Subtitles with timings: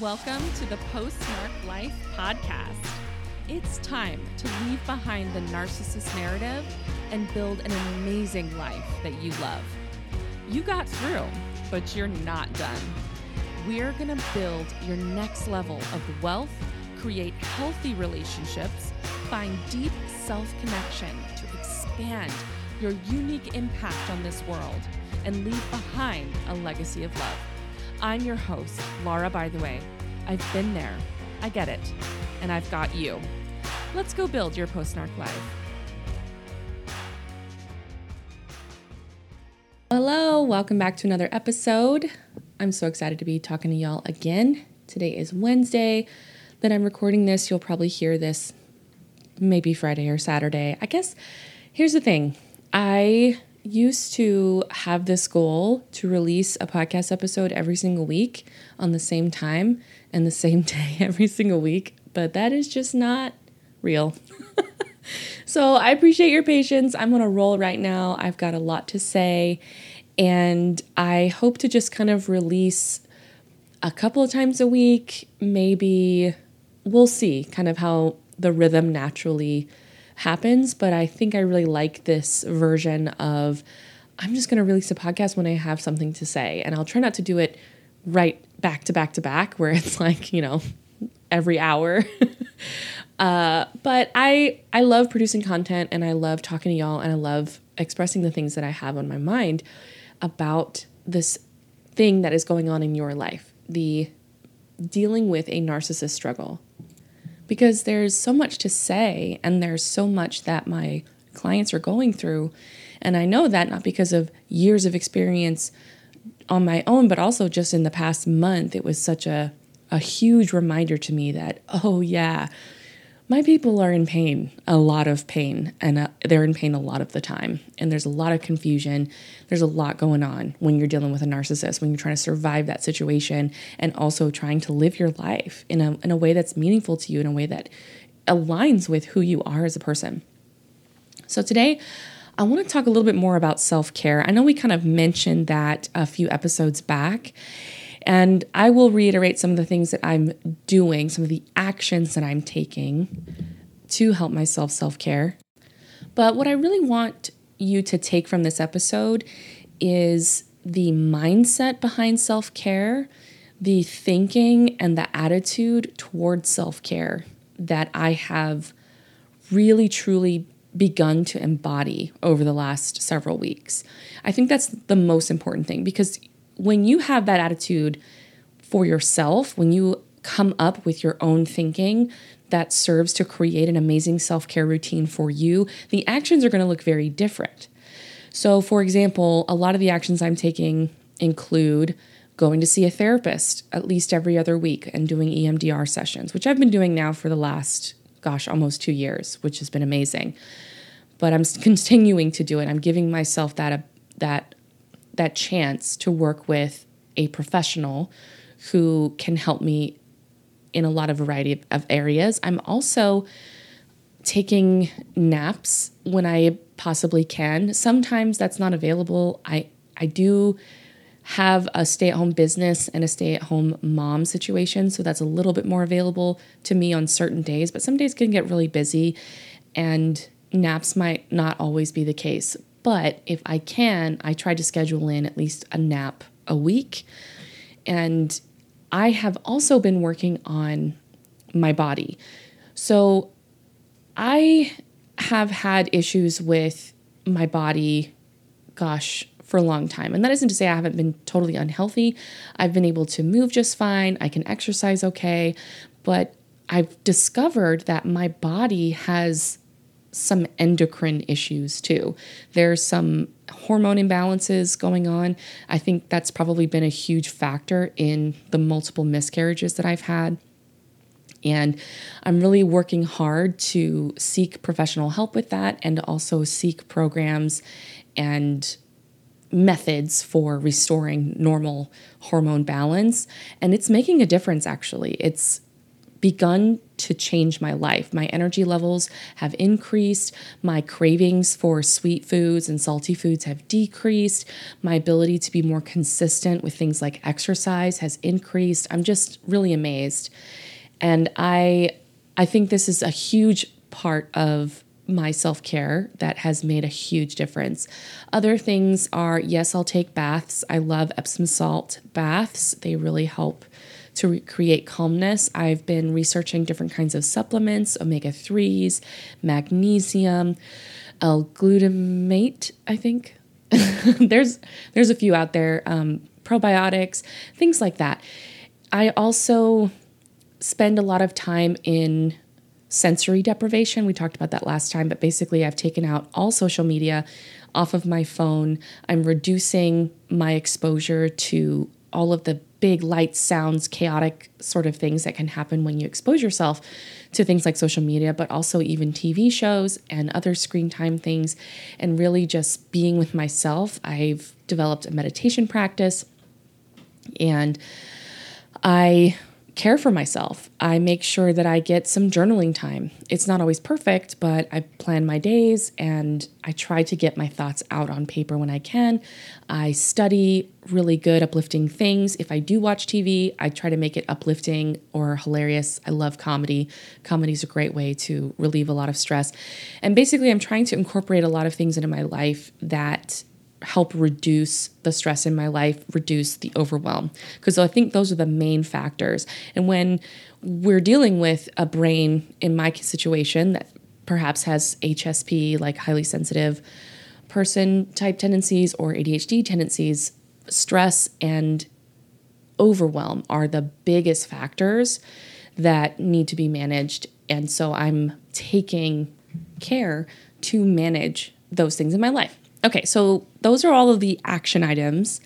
[0.00, 2.86] Welcome to the Post Narc Life podcast.
[3.48, 6.66] It's time to leave behind the narcissist narrative
[7.10, 9.62] and build an amazing life that you love.
[10.50, 11.24] You got through,
[11.70, 12.80] but you're not done.
[13.66, 16.52] We're going to build your next level of wealth,
[16.98, 18.92] create healthy relationships,
[19.30, 19.92] find deep
[20.26, 22.34] self connection to expand
[22.82, 24.80] your unique impact on this world,
[25.24, 27.38] and leave behind a legacy of love.
[28.02, 29.80] I'm your host, Laura, by the way.
[30.26, 30.94] I've been there.
[31.40, 31.80] I get it.
[32.42, 33.18] And I've got you.
[33.94, 35.54] Let's go build your post narc life.
[39.90, 42.10] Hello, welcome back to another episode.
[42.60, 44.66] I'm so excited to be talking to y'all again.
[44.86, 46.06] Today is Wednesday
[46.60, 47.48] that I'm recording this.
[47.48, 48.52] You'll probably hear this
[49.40, 50.76] maybe Friday or Saturday.
[50.82, 51.14] I guess
[51.72, 52.36] here's the thing
[52.74, 58.46] I used to have this goal to release a podcast episode every single week
[58.78, 62.94] on the same time and the same day every single week, but that is just
[62.94, 63.34] not
[63.82, 64.14] real.
[65.44, 66.94] so I appreciate your patience.
[66.94, 68.16] I'm going to roll right now.
[68.18, 69.60] I've got a lot to say,
[70.18, 73.00] and I hope to just kind of release
[73.82, 75.28] a couple of times a week.
[75.40, 76.34] Maybe
[76.84, 79.68] we'll see kind of how the rhythm naturally
[80.16, 83.62] happens, but I think I really like this version of
[84.18, 86.62] I'm just going to release a podcast when I have something to say.
[86.62, 87.58] And I'll try not to do it
[88.06, 90.62] right back to back to back, where it's like, you know,
[91.30, 92.04] every hour.
[93.18, 97.16] uh, but I I love producing content and I love talking to y'all and I
[97.16, 99.62] love expressing the things that I have on my mind
[100.22, 101.38] about this
[101.94, 104.10] thing that is going on in your life, the
[104.80, 106.60] dealing with a narcissist struggle
[107.46, 111.02] because there's so much to say and there's so much that my
[111.34, 112.52] clients are going through.
[113.00, 115.70] And I know that not because of years of experience
[116.48, 119.52] on my own, but also just in the past month, it was such a,
[119.90, 122.48] a huge reminder to me that, oh, yeah,
[123.28, 126.80] my people are in pain, a lot of pain, and uh, they're in pain a
[126.80, 127.58] lot of the time.
[127.76, 129.10] And there's a lot of confusion.
[129.48, 132.22] There's a lot going on when you're dealing with a narcissist, when you're trying to
[132.22, 136.32] survive that situation and also trying to live your life in a, in a way
[136.32, 137.68] that's meaningful to you, in a way that
[138.28, 140.22] aligns with who you are as a person.
[141.26, 141.80] So today,
[142.38, 144.24] I want to talk a little bit more about self care.
[144.26, 147.32] I know we kind of mentioned that a few episodes back.
[148.06, 150.32] And I will reiterate some of the things that I'm
[150.66, 153.26] doing, some of the actions that I'm taking
[153.88, 155.36] to help myself self care.
[156.14, 159.24] But what I really want you to take from this episode
[159.80, 163.08] is the mindset behind self care,
[163.60, 167.24] the thinking and the attitude towards self care
[167.58, 168.72] that I have
[169.50, 170.46] really truly
[170.76, 173.82] begun to embody over the last several weeks.
[174.24, 176.20] I think that's the most important thing because
[176.56, 178.00] when you have that attitude
[178.58, 182.10] for yourself, when you come up with your own thinking
[182.50, 186.62] that serves to create an amazing self care routine for you, the actions are going
[186.62, 187.68] to look very different.
[188.30, 190.90] So, for example, a lot of the actions I'm taking
[191.20, 191.96] include
[192.36, 196.46] going to see a therapist at least every other week and doing EMDR sessions, which
[196.46, 200.34] I've been doing now for the last, gosh, almost two years, which has been amazing.
[201.18, 202.68] But I'm continuing to do it.
[202.68, 203.78] I'm giving myself that, uh,
[204.18, 204.54] that
[205.16, 208.10] that chance to work with a professional
[208.72, 209.98] who can help me
[210.72, 212.38] in a lot of variety of, of areas.
[212.42, 213.26] I'm also
[214.22, 217.72] taking naps when I possibly can.
[217.72, 219.40] Sometimes that's not available.
[219.44, 220.56] I I do
[221.22, 225.82] have a stay-at-home business and a stay-at-home mom situation, so that's a little bit more
[225.82, 229.16] available to me on certain days, but some days can get really busy
[229.74, 232.56] and naps might not always be the case.
[232.86, 237.04] But if I can, I try to schedule in at least a nap a week.
[237.84, 238.40] And
[238.92, 240.96] I have also been working on
[241.52, 242.16] my body.
[242.76, 243.32] So
[244.16, 244.72] I
[245.18, 246.92] have had issues with
[247.26, 248.14] my body,
[248.76, 250.14] gosh, for a long time.
[250.14, 252.14] And that isn't to say I haven't been totally unhealthy.
[252.54, 255.56] I've been able to move just fine, I can exercise okay,
[256.04, 256.36] but
[256.68, 259.58] I've discovered that my body has
[260.16, 262.16] some endocrine issues too.
[262.52, 265.36] There's some hormone imbalances going on.
[265.68, 270.38] I think that's probably been a huge factor in the multiple miscarriages that I've had.
[271.44, 271.80] And
[272.22, 277.62] I'm really working hard to seek professional help with that and also seek programs
[278.16, 278.76] and
[279.52, 283.28] methods for restoring normal hormone balance.
[283.60, 285.12] And it's making a difference, actually.
[285.20, 285.60] It's
[286.20, 288.12] begun to change my life.
[288.12, 290.34] My energy levels have increased.
[290.62, 294.46] My cravings for sweet foods and salty foods have decreased.
[294.82, 298.86] My ability to be more consistent with things like exercise has increased.
[298.90, 300.30] I'm just really amazed.
[301.00, 301.90] And I
[302.36, 306.88] I think this is a huge part of my self care that has made a
[306.88, 307.86] huge difference.
[308.32, 310.64] Other things are yes, I'll take baths.
[310.68, 313.64] I love Epsom salt baths, they really help
[314.16, 315.48] to re- create calmness.
[315.54, 319.00] I've been researching different kinds of supplements, omega 3s,
[319.42, 320.56] magnesium,
[321.20, 323.36] L-glutamate, I think.
[324.20, 324.60] there's
[324.92, 327.22] there's a few out there, um, probiotics,
[327.54, 328.20] things like that.
[328.92, 329.90] I also
[330.60, 332.34] spend a lot of time in
[332.88, 334.06] sensory deprivation.
[334.06, 337.24] We talked about that last time, but basically, I've taken out all social media
[337.74, 338.78] off of my phone.
[339.08, 345.24] I'm reducing my exposure to all of the big lights, sounds, chaotic sort of things
[345.24, 346.80] that can happen when you expose yourself
[347.32, 351.56] to things like social media, but also even TV shows and other screen time things,
[351.98, 353.98] and really just being with myself.
[354.04, 356.24] I've developed a meditation practice
[357.40, 357.78] and
[358.82, 359.36] I
[359.76, 360.70] care for myself.
[360.80, 363.10] I make sure that I get some journaling time.
[363.28, 367.46] It's not always perfect, but I plan my days and I try to get my
[367.46, 369.20] thoughts out on paper when I can.
[369.68, 372.36] I study really good, uplifting things.
[372.36, 376.00] If I do watch TV, I try to make it uplifting or hilarious.
[376.06, 376.88] I love comedy.
[377.22, 379.52] Comedy is a great way to relieve a lot of stress.
[380.00, 383.44] And basically, I'm trying to incorporate a lot of things into my life that
[383.86, 387.30] help reduce the stress in my life, reduce the overwhelm.
[387.54, 389.46] Because I think those are the main factors.
[389.76, 390.18] And when
[390.60, 393.88] we're dealing with a brain, in my situation, that
[394.26, 396.82] perhaps has HSP, like highly sensitive
[397.48, 400.32] person type tendencies or ADHD tendencies,
[400.68, 401.86] stress and
[402.80, 405.20] overwhelm are the biggest factors
[405.78, 407.28] that need to be managed.
[407.48, 409.32] And so I'm taking
[409.78, 410.26] care
[410.62, 412.58] to manage those things in my life.
[412.86, 415.40] Okay, so those are all of the action items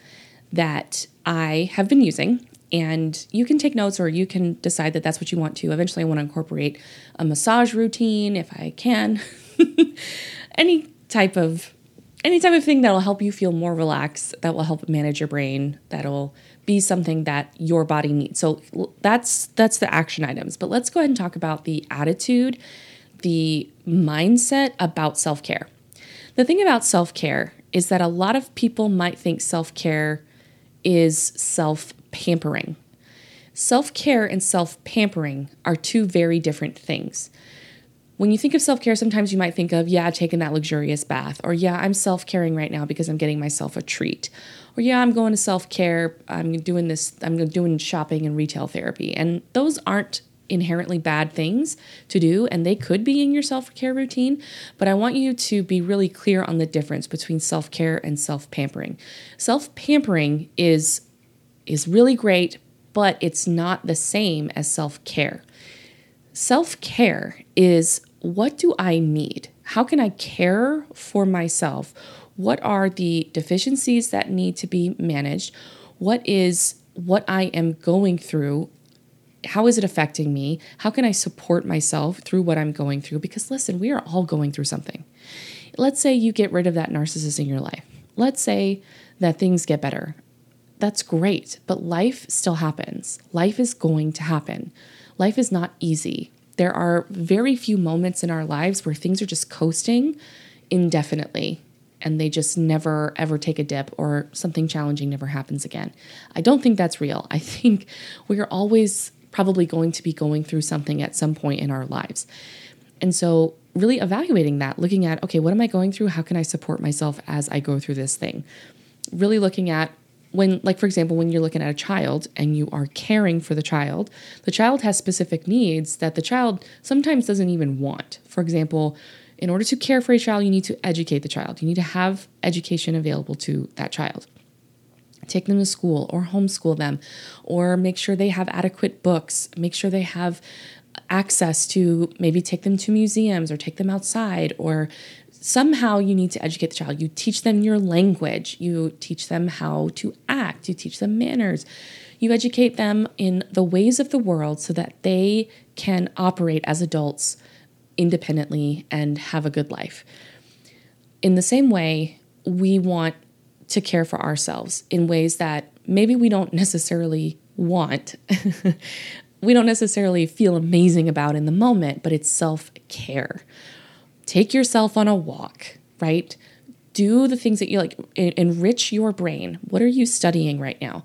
[0.53, 2.47] that I have been using.
[2.71, 5.73] And you can take notes or you can decide that that's what you want to.
[5.73, 6.79] Eventually, I want to incorporate
[7.17, 9.23] a massage routine if I can.
[10.55, 11.73] any type of
[12.23, 15.27] any type of thing that'll help you feel more relaxed, that will help manage your
[15.27, 16.35] brain, that'll
[16.67, 18.39] be something that your body needs.
[18.39, 18.61] So
[19.01, 20.59] that's that's the action items.
[20.59, 22.59] But let's go ahead and talk about the attitude,
[23.23, 25.67] the mindset about self-care.
[26.37, 30.25] The thing about self care is that a lot of people might think self care
[30.85, 32.77] is self pampering.
[33.53, 37.31] Self care and self pampering are two very different things.
[38.17, 40.53] When you think of self care, sometimes you might think of, yeah, I've taken that
[40.53, 44.31] luxurious bath, or yeah, I'm self caring right now because I'm getting myself a treat,
[44.77, 48.67] or yeah, I'm going to self care, I'm doing this, I'm doing shopping and retail
[48.67, 49.17] therapy.
[49.17, 51.76] And those aren't inherently bad things
[52.08, 54.43] to do and they could be in your self-care routine
[54.76, 58.99] but i want you to be really clear on the difference between self-care and self-pampering.
[59.37, 61.02] Self-pampering is
[61.67, 62.58] is really great
[62.93, 65.44] but it's not the same as self-care.
[66.32, 69.49] Self-care is what do i need?
[69.62, 71.94] How can i care for myself?
[72.37, 75.55] What are the deficiencies that need to be managed?
[75.99, 78.70] What is what I am going through
[79.45, 80.59] how is it affecting me?
[80.79, 83.21] How can I support myself through what I'm going through?
[83.21, 85.05] Because listen, we are all going through something.
[85.79, 87.85] Let's say you get rid of that narcissist in your life.
[88.17, 88.83] Let's say
[89.19, 90.15] that things get better.
[90.79, 93.19] That's great, but life still happens.
[93.33, 94.73] Life is going to happen.
[95.19, 96.32] Life is not easy.
[96.56, 100.19] There are very few moments in our lives where things are just coasting
[100.70, 101.61] indefinitely
[102.03, 105.93] and they just never ever take a dip or something challenging never happens again.
[106.35, 107.27] I don't think that's real.
[107.31, 107.87] I think
[108.29, 111.87] we are always probably going to be going through something at some point in our
[111.87, 112.27] lives.
[113.01, 116.08] And so, really evaluating that, looking at, okay, what am I going through?
[116.08, 118.44] How can I support myself as I go through this thing?
[119.13, 119.93] Really looking at
[120.32, 123.55] when, like, for example, when you're looking at a child and you are caring for
[123.55, 124.10] the child,
[124.44, 128.20] the child has specific needs that the child sometimes doesn't even want.
[128.29, 128.96] For example,
[129.39, 131.63] in order to care for a child, you need to educate the child.
[131.63, 134.27] You need to have education available to that child
[135.27, 137.00] take them to school or homeschool them
[137.44, 140.41] or make sure they have adequate books, make sure they have
[141.08, 144.89] access to maybe take them to museums or take them outside or
[145.31, 147.00] somehow you need to educate the child.
[147.00, 151.65] You teach them your language, you teach them how to act, you teach them manners.
[152.19, 156.82] You educate them in the ways of the world so that they can operate as
[156.82, 157.39] adults
[157.96, 160.05] independently and have a good life.
[161.22, 163.15] In the same way, we want
[163.70, 168.17] to care for ourselves in ways that maybe we don't necessarily want.
[169.41, 173.43] we don't necessarily feel amazing about in the moment, but it's self care.
[174.27, 176.36] Take yourself on a walk, right?
[176.93, 179.58] Do the things that you like, enrich your brain.
[179.69, 181.05] What are you studying right now?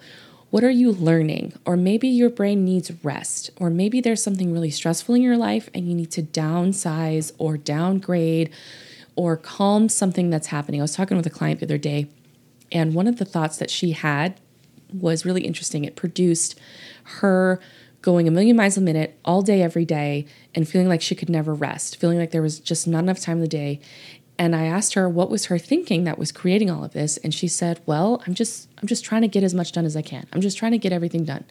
[0.49, 1.53] What are you learning?
[1.65, 5.69] Or maybe your brain needs rest, or maybe there's something really stressful in your life
[5.73, 8.51] and you need to downsize or downgrade
[9.15, 10.81] or calm something that's happening.
[10.81, 12.07] I was talking with a client the other day,
[12.71, 14.39] and one of the thoughts that she had
[14.93, 15.83] was really interesting.
[15.83, 16.59] It produced
[17.19, 17.59] her
[18.01, 21.29] going a million miles a minute all day, every day, and feeling like she could
[21.29, 23.79] never rest, feeling like there was just not enough time in the day.
[24.37, 27.33] And I asked her what was her thinking that was creating all of this, and
[27.33, 30.01] she said, "Well, I'm just I'm just trying to get as much done as I
[30.01, 30.27] can.
[30.33, 31.45] I'm just trying to get everything done."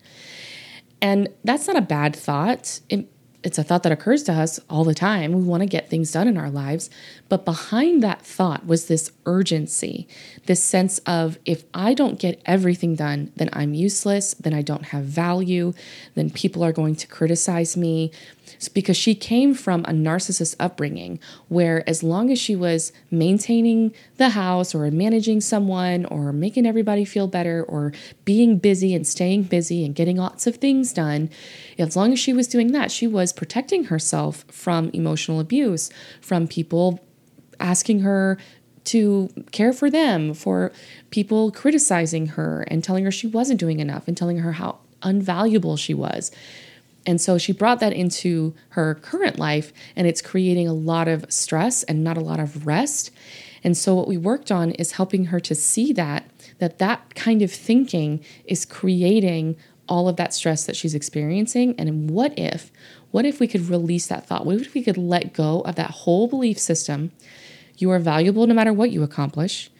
[1.01, 2.81] And that's not a bad thought.
[2.89, 3.09] It
[3.45, 5.35] it's a thought that occurs to us all the time.
[5.35, 6.89] We want to get things done in our lives.
[7.29, 10.09] But behind that thought was this urgency,
[10.47, 14.87] this sense of if I don't get everything done, then I'm useless, then I don't
[14.87, 15.75] have value,
[16.15, 18.11] then people are going to criticize me.
[18.55, 23.93] It's because she came from a narcissist upbringing where, as long as she was maintaining
[24.17, 27.93] the house or managing someone or making everybody feel better or
[28.25, 31.31] being busy and staying busy and getting lots of things done,
[31.79, 35.91] as long as she was doing that, she was protecting herself from emotional abuse,
[36.21, 37.01] from people
[37.61, 38.39] asking her
[38.85, 40.71] to care for them, for
[41.11, 45.79] people criticizing her and telling her she wasn't doing enough and telling her how unvaluable
[45.79, 46.31] she was.
[47.07, 51.31] And so she brought that into her current life, and it's creating a lot of
[51.31, 53.11] stress and not a lot of rest.
[53.63, 57.43] And so what we worked on is helping her to see that that that kind
[57.43, 59.57] of thinking is creating
[59.89, 61.75] all of that stress that she's experiencing.
[61.79, 62.71] And what if
[63.11, 64.45] what if we could release that thought?
[64.45, 67.13] What if we could let go of that whole belief system?
[67.77, 69.71] You are valuable no matter what you accomplish.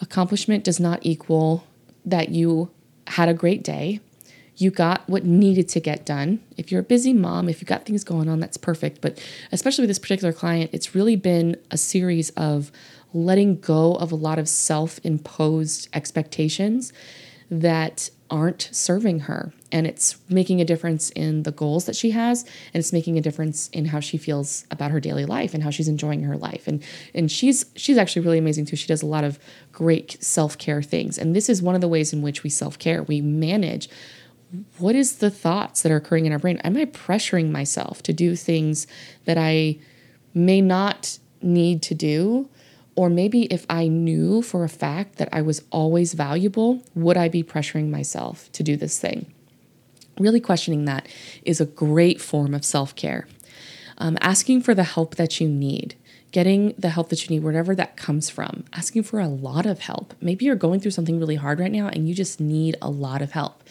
[0.00, 1.64] Accomplishment does not equal
[2.04, 2.70] that you
[3.08, 3.98] had a great day.
[4.56, 6.40] You got what needed to get done.
[6.56, 9.00] If you're a busy mom, if you've got things going on, that's perfect.
[9.00, 12.70] But especially with this particular client, it's really been a series of
[13.12, 16.92] letting go of a lot of self imposed expectations
[17.50, 19.52] that aren't serving her.
[19.72, 23.20] And it's making a difference in the goals that she has and it's making a
[23.20, 26.66] difference in how she feels about her daily life and how she's enjoying her life.
[26.66, 26.82] And
[27.14, 28.76] and she's she's actually really amazing too.
[28.76, 29.38] She does a lot of
[29.72, 31.18] great self-care things.
[31.18, 33.02] And this is one of the ways in which we self-care.
[33.02, 33.88] We manage
[34.78, 36.58] what is the thoughts that are occurring in our brain.
[36.58, 38.86] Am i pressuring myself to do things
[39.26, 39.78] that i
[40.34, 42.48] may not need to do
[42.98, 47.28] or maybe if I knew for a fact that I was always valuable, would I
[47.28, 49.32] be pressuring myself to do this thing?
[50.18, 51.06] Really questioning that
[51.44, 53.28] is a great form of self care.
[53.98, 55.94] Um, asking for the help that you need,
[56.32, 59.78] getting the help that you need, wherever that comes from, asking for a lot of
[59.78, 60.12] help.
[60.20, 63.22] Maybe you're going through something really hard right now and you just need a lot
[63.22, 63.62] of help.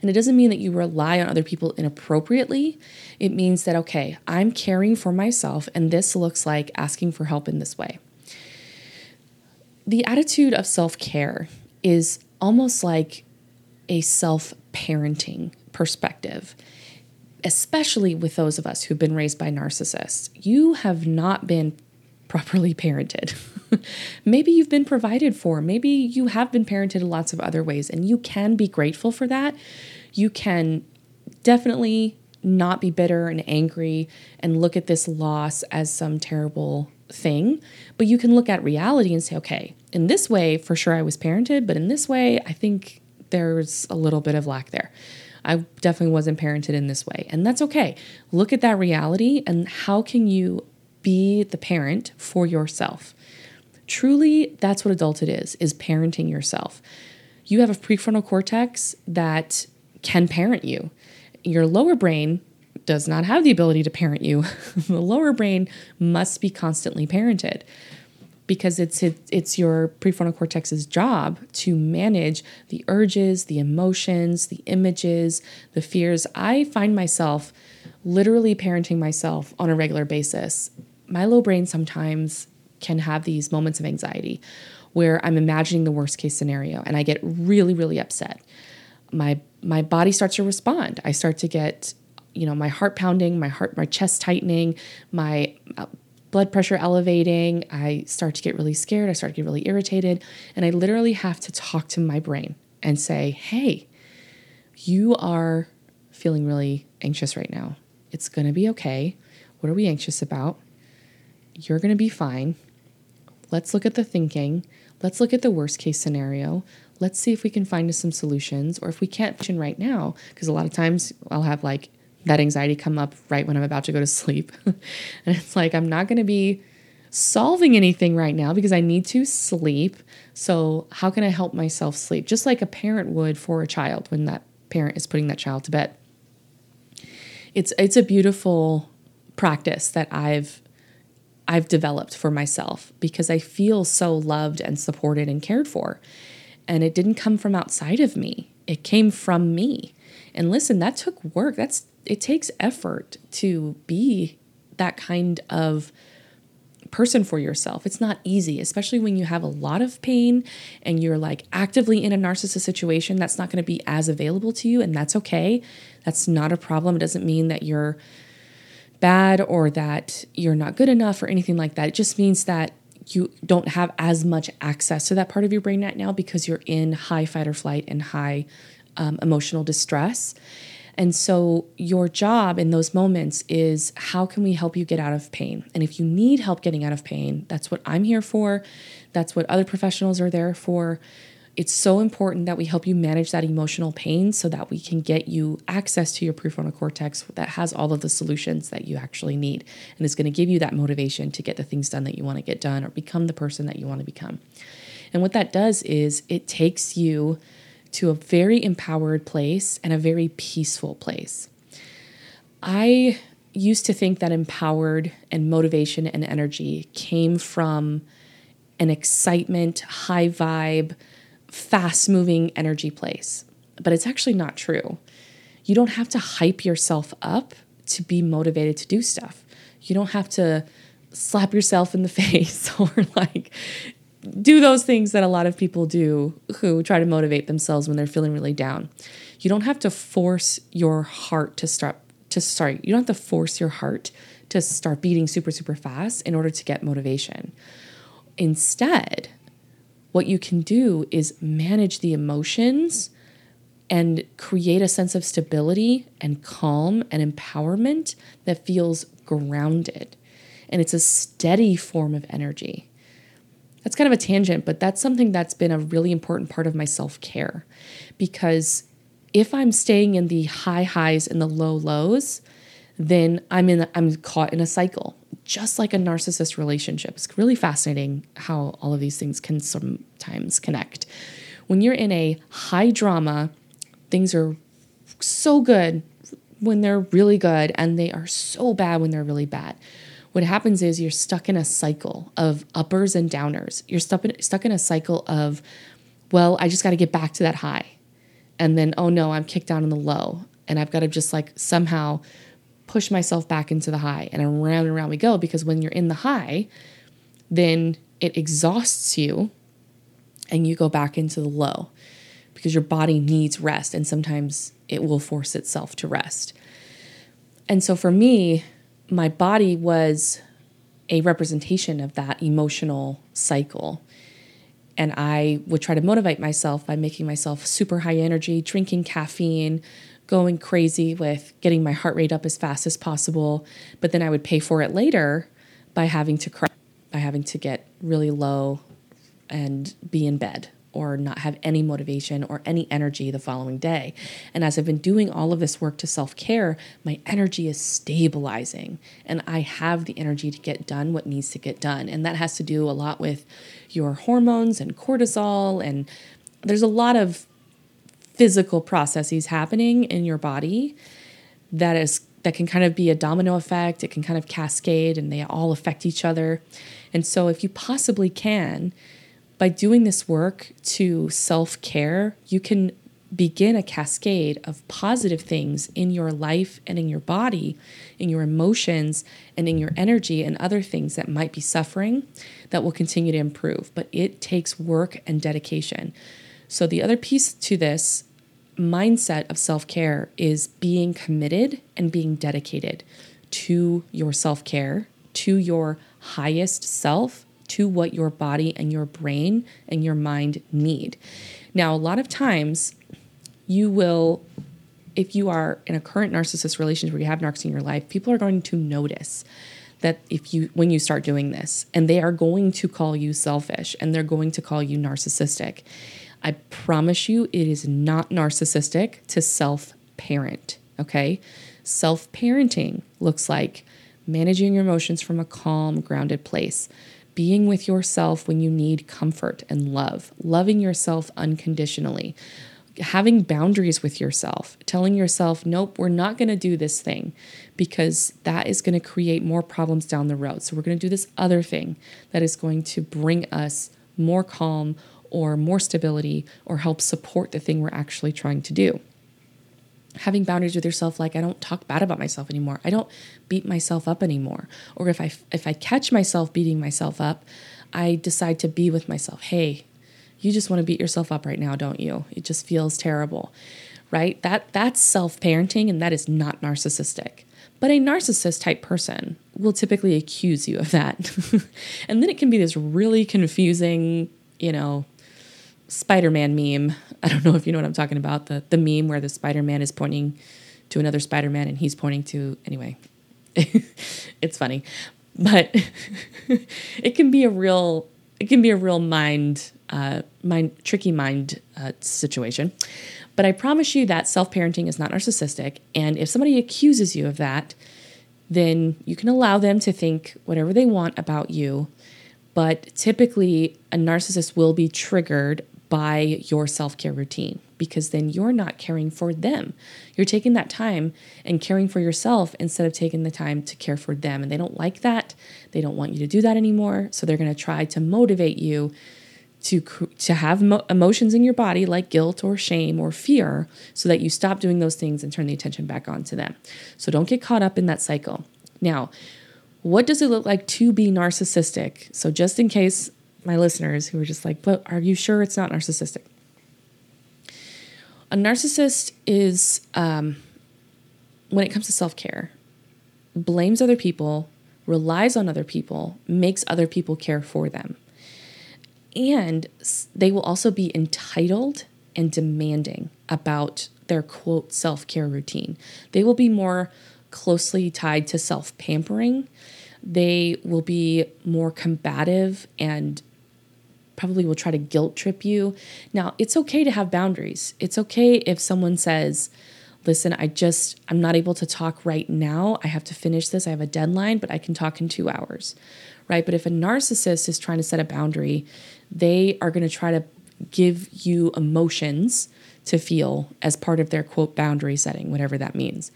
[0.00, 2.78] And it doesn't mean that you rely on other people inappropriately.
[3.18, 7.46] It means that, okay, I'm caring for myself and this looks like asking for help
[7.46, 7.98] in this way
[9.90, 11.48] the attitude of self care
[11.82, 13.24] is almost like
[13.88, 16.54] a self parenting perspective,
[17.42, 20.30] especially with those of us who've been raised by narcissists.
[20.34, 21.76] You have not been
[22.28, 23.34] properly parented.
[24.24, 25.60] maybe you've been provided for.
[25.60, 29.10] Maybe you have been parented in lots of other ways, and you can be grateful
[29.10, 29.56] for that.
[30.12, 30.84] You can
[31.42, 37.60] definitely not be bitter and angry and look at this loss as some terrible thing,
[37.96, 41.02] but you can look at reality and say, okay, in this way, for sure I
[41.02, 43.00] was parented, but in this way, I think
[43.30, 44.90] there's a little bit of lack there.
[45.44, 47.26] I definitely wasn't parented in this way.
[47.30, 47.96] And that's okay.
[48.30, 50.66] Look at that reality and how can you
[51.02, 53.14] be the parent for yourself?
[53.86, 56.82] Truly, that's what adulthood is, is parenting yourself.
[57.46, 59.66] You have a prefrontal cortex that
[60.02, 60.90] can parent you.
[61.42, 62.42] Your lower brain
[62.90, 64.42] does not have the ability to parent you.
[64.88, 65.68] the lower brain
[66.00, 67.62] must be constantly parented
[68.48, 75.40] because it's it's your prefrontal cortex's job to manage the urges, the emotions, the images,
[75.72, 76.26] the fears.
[76.34, 77.52] I find myself
[78.04, 80.72] literally parenting myself on a regular basis.
[81.06, 82.48] My low brain sometimes
[82.80, 84.40] can have these moments of anxiety
[84.94, 88.40] where I'm imagining the worst case scenario and I get really really upset.
[89.12, 90.98] My my body starts to respond.
[91.04, 91.94] I start to get
[92.34, 94.74] you know my heart pounding my heart my chest tightening
[95.10, 95.86] my uh,
[96.30, 97.64] blood pressure elevating.
[97.70, 99.10] I start to get really scared.
[99.10, 100.22] I start to get really irritated.
[100.54, 103.88] And I literally have to talk to my brain and say, hey,
[104.76, 105.68] you are
[106.10, 107.76] feeling really anxious right now.
[108.10, 109.16] It's going to be okay.
[109.60, 110.58] What are we anxious about?
[111.54, 112.54] You're going to be fine.
[113.50, 114.64] Let's look at the thinking.
[115.02, 116.62] Let's look at the worst case scenario.
[117.00, 120.48] Let's see if we can find some solutions or if we can't right now, because
[120.48, 121.88] a lot of times I'll have like
[122.26, 124.52] that anxiety come up right when I'm about to go to sleep.
[124.66, 124.76] and
[125.26, 126.62] it's like, I'm not going to be
[127.10, 129.96] solving anything right now because I need to sleep.
[130.34, 132.26] So, how can I help myself sleep?
[132.26, 135.64] Just like a parent would for a child when that parent is putting that child
[135.64, 135.96] to bed.
[137.54, 138.90] It's it's a beautiful
[139.36, 140.62] practice that I've
[141.48, 146.00] I've developed for myself because I feel so loved and supported and cared for.
[146.68, 148.52] And it didn't come from outside of me.
[148.68, 149.94] It came from me.
[150.32, 151.56] And listen, that took work.
[151.56, 154.38] That's it takes effort to be
[154.76, 155.92] that kind of
[156.90, 157.86] person for yourself.
[157.86, 160.44] It's not easy, especially when you have a lot of pain
[160.82, 164.52] and you're like actively in a narcissist situation that's not going to be as available
[164.54, 165.62] to you and that's okay.
[166.04, 166.96] That's not a problem.
[166.96, 167.96] It doesn't mean that you're
[168.98, 171.88] bad or that you're not good enough or anything like that.
[171.88, 172.72] It just means that
[173.06, 176.46] you don't have as much access to that part of your brain right now because
[176.46, 178.46] you're in high fight or flight and high
[178.96, 180.34] um, emotional distress.
[180.96, 185.12] And so, your job in those moments is how can we help you get out
[185.12, 185.64] of pain?
[185.74, 188.62] And if you need help getting out of pain, that's what I'm here for.
[189.12, 191.00] That's what other professionals are there for.
[191.56, 195.00] It's so important that we help you manage that emotional pain so that we can
[195.00, 198.96] get you access to your prefrontal cortex that has all of the solutions that you
[198.96, 199.64] actually need
[199.98, 202.24] and is going to give you that motivation to get the things done that you
[202.24, 204.38] want to get done or become the person that you want to become.
[205.12, 207.38] And what that does is it takes you
[207.92, 211.48] to a very empowered place and a very peaceful place.
[212.62, 213.18] I
[213.52, 218.02] used to think that empowered and motivation and energy came from
[218.78, 220.94] an excitement, high vibe,
[221.48, 223.44] fast moving energy place.
[223.80, 224.98] But it's actually not true.
[225.64, 227.54] You don't have to hype yourself up
[227.86, 229.44] to be motivated to do stuff.
[229.82, 230.64] You don't have to
[231.12, 233.50] slap yourself in the face or like
[234.20, 237.96] do those things that a lot of people do who try to motivate themselves when
[237.96, 238.90] they're feeling really down.
[239.40, 241.96] You don't have to force your heart to start
[242.30, 244.10] to sorry, you don't have to force your heart
[244.50, 247.52] to start beating super super fast in order to get motivation.
[248.36, 249.30] Instead,
[250.12, 253.10] what you can do is manage the emotions
[253.88, 260.16] and create a sense of stability and calm and empowerment that feels grounded.
[260.68, 262.89] And it's a steady form of energy
[263.82, 266.74] that's kind of a tangent, but that's something that's been a really important part of
[266.74, 267.64] my self care
[268.18, 268.84] because
[269.32, 272.42] if I'm staying in the high highs and the low lows,
[272.98, 277.12] then I'm in I'm caught in a cycle, just like a narcissist relationship.
[277.12, 281.06] It's really fascinating how all of these things can sometimes connect.
[281.66, 283.50] When you're in a high drama,
[284.10, 284.56] things are
[285.20, 286.02] so good
[286.58, 289.76] when they're really good, and they are so bad when they're really bad
[290.32, 293.82] what happens is you're stuck in a cycle of uppers and downers.
[293.88, 295.60] You're stuck in, stuck in a cycle of,
[296.30, 297.86] well, I just got to get back to that high.
[298.58, 300.44] And then, oh no, I'm kicked down in the low.
[300.68, 302.20] And I've got to just like somehow
[302.86, 304.28] push myself back into the high.
[304.32, 306.68] And around and around we go because when you're in the high,
[307.50, 309.50] then it exhausts you
[310.50, 311.90] and you go back into the low
[312.54, 313.94] because your body needs rest.
[313.94, 316.52] And sometimes it will force itself to rest.
[317.68, 318.64] And so for me,
[319.10, 320.40] my body was
[321.08, 324.02] a representation of that emotional cycle.
[324.96, 329.82] And I would try to motivate myself by making myself super high energy, drinking caffeine,
[330.26, 333.66] going crazy with getting my heart rate up as fast as possible.
[334.00, 335.48] But then I would pay for it later
[335.94, 336.68] by having to cry,
[337.10, 338.80] by having to get really low
[339.48, 344.12] and be in bed or not have any motivation or any energy the following day.
[344.52, 347.80] And as I've been doing all of this work to self care, my energy is
[347.80, 352.08] stabilizing and I have the energy to get done what needs to get done.
[352.08, 353.44] And that has to do a lot with
[353.90, 355.84] your hormones and cortisol.
[355.84, 356.10] And
[356.62, 357.46] there's a lot of
[358.34, 360.96] physical processes happening in your body
[361.72, 365.18] that is that can kind of be a domino effect it can kind of cascade
[365.18, 366.62] and they all affect each other
[367.12, 368.94] and so if you possibly can
[369.60, 372.92] by doing this work to self care, you can
[373.36, 377.76] begin a cascade of positive things in your life and in your body,
[378.18, 379.22] in your emotions,
[379.58, 382.26] and in your energy, and other things that might be suffering
[382.70, 383.90] that will continue to improve.
[383.94, 386.14] But it takes work and dedication.
[386.66, 388.24] So, the other piece to this
[388.78, 393.04] mindset of self care is being committed and being dedicated
[393.50, 399.64] to your self care, to your highest self, to what your body and your brain
[399.88, 401.16] and your mind need.
[401.74, 402.94] Now, a lot of times
[403.66, 404.42] you will,
[405.16, 408.08] if you are in a current narcissist relationship where you have narcs in your life,
[408.08, 409.44] people are going to notice
[410.00, 413.32] that if you when you start doing this and they are going to call you
[413.34, 415.82] selfish and they're going to call you narcissistic
[416.42, 421.40] i promise you it is not narcissistic to self parent Okay.
[421.82, 423.84] Self parenting looks like
[424.26, 426.88] managing your emotions from a calm, grounded place,
[427.34, 432.34] being with yourself when you need comfort and love, loving yourself unconditionally,
[432.98, 437.32] having boundaries with yourself, telling yourself, nope, we're not going to do this thing
[437.76, 440.62] because that is going to create more problems down the road.
[440.62, 441.96] So we're going to do this other thing
[442.32, 444.96] that is going to bring us more calm
[445.30, 449.00] or more stability or help support the thing we're actually trying to do
[450.16, 452.80] having boundaries with yourself like i don't talk bad about myself anymore.
[452.84, 453.08] I don't
[453.48, 454.68] beat myself up anymore.
[454.96, 457.44] Or if i if i catch myself beating myself up
[457.92, 459.42] i decide to be with myself.
[459.42, 459.84] Hey
[460.40, 462.24] you just want to beat yourself up right now don't you?
[462.30, 463.52] It just feels terrible
[464.10, 464.42] right?
[464.42, 467.44] That that's self-parenting and that is not narcissistic.
[467.78, 471.30] But a narcissist type person will typically accuse you of that.
[472.08, 475.04] And then it can be this really confusing you know
[475.88, 476.96] Spider-Man meme.
[477.22, 478.46] I don't know if you know what I'm talking about.
[478.46, 480.38] The the meme where the Spider-Man is pointing
[480.90, 482.96] to another Spider-Man and he's pointing to anyway.
[483.54, 484.82] it's funny.
[485.38, 485.74] But
[486.98, 491.60] it can be a real it can be a real mind uh, mind tricky mind
[491.76, 492.72] uh, situation.
[493.36, 497.36] But I promise you that self-parenting is not narcissistic and if somebody accuses you of
[497.38, 497.74] that,
[498.48, 501.88] then you can allow them to think whatever they want about you.
[502.52, 508.52] But typically, a narcissist will be triggered by your self care routine because then you're
[508.52, 509.74] not caring for them.
[510.14, 511.12] You're taking that time
[511.44, 514.42] and caring for yourself instead of taking the time to care for them.
[514.42, 515.34] And they don't like that.
[515.72, 517.08] They don't want you to do that anymore.
[517.10, 518.92] So they're going to try to motivate you
[519.62, 524.08] to to have mo- emotions in your body like guilt or shame or fear so
[524.08, 526.54] that you stop doing those things and turn the attention back onto them.
[526.96, 528.44] So don't get caught up in that cycle.
[528.80, 529.10] Now,
[529.82, 532.14] what does it look like to be narcissistic?
[532.14, 533.10] So just in case
[533.44, 536.22] my listeners who are just like, but are you sure it's not narcissistic?
[538.30, 540.36] A narcissist is, um,
[541.48, 542.50] when it comes to self care,
[543.34, 544.48] blames other people,
[544.86, 547.96] relies on other people, makes other people care for them.
[549.16, 549.66] And
[550.14, 555.76] they will also be entitled and demanding about their quote self care routine.
[556.12, 556.90] They will be more
[557.30, 559.48] closely tied to self pampering.
[560.02, 563.22] They will be more combative and
[564.20, 565.74] probably will try to guilt trip you.
[566.12, 567.72] Now, it's okay to have boundaries.
[567.80, 569.48] It's okay if someone says,
[570.04, 572.78] listen, I just, I'm not able to talk right now.
[572.84, 573.66] I have to finish this.
[573.66, 575.74] I have a deadline, but I can talk in two hours,
[576.28, 576.44] right?
[576.44, 578.66] But if a narcissist is trying to set a boundary,
[579.10, 580.22] they are going to try to
[580.70, 582.50] give you emotions
[582.84, 586.12] to feel as part of their quote boundary setting, whatever that means.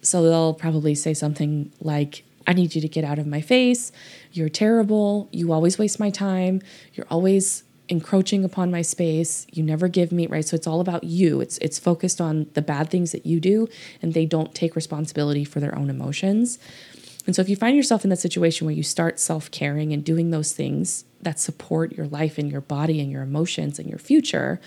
[0.00, 3.92] So they'll probably say something like, I need you to get out of my face.
[4.32, 5.28] You're terrible.
[5.32, 6.60] You always waste my time.
[6.94, 9.46] You're always encroaching upon my space.
[9.52, 10.44] You never give me, right?
[10.44, 11.40] So it's all about you.
[11.40, 13.68] It's it's focused on the bad things that you do
[14.00, 16.58] and they don't take responsibility for their own emotions.
[17.26, 20.30] And so if you find yourself in that situation where you start self-caring and doing
[20.30, 24.60] those things that support your life and your body and your emotions and your future,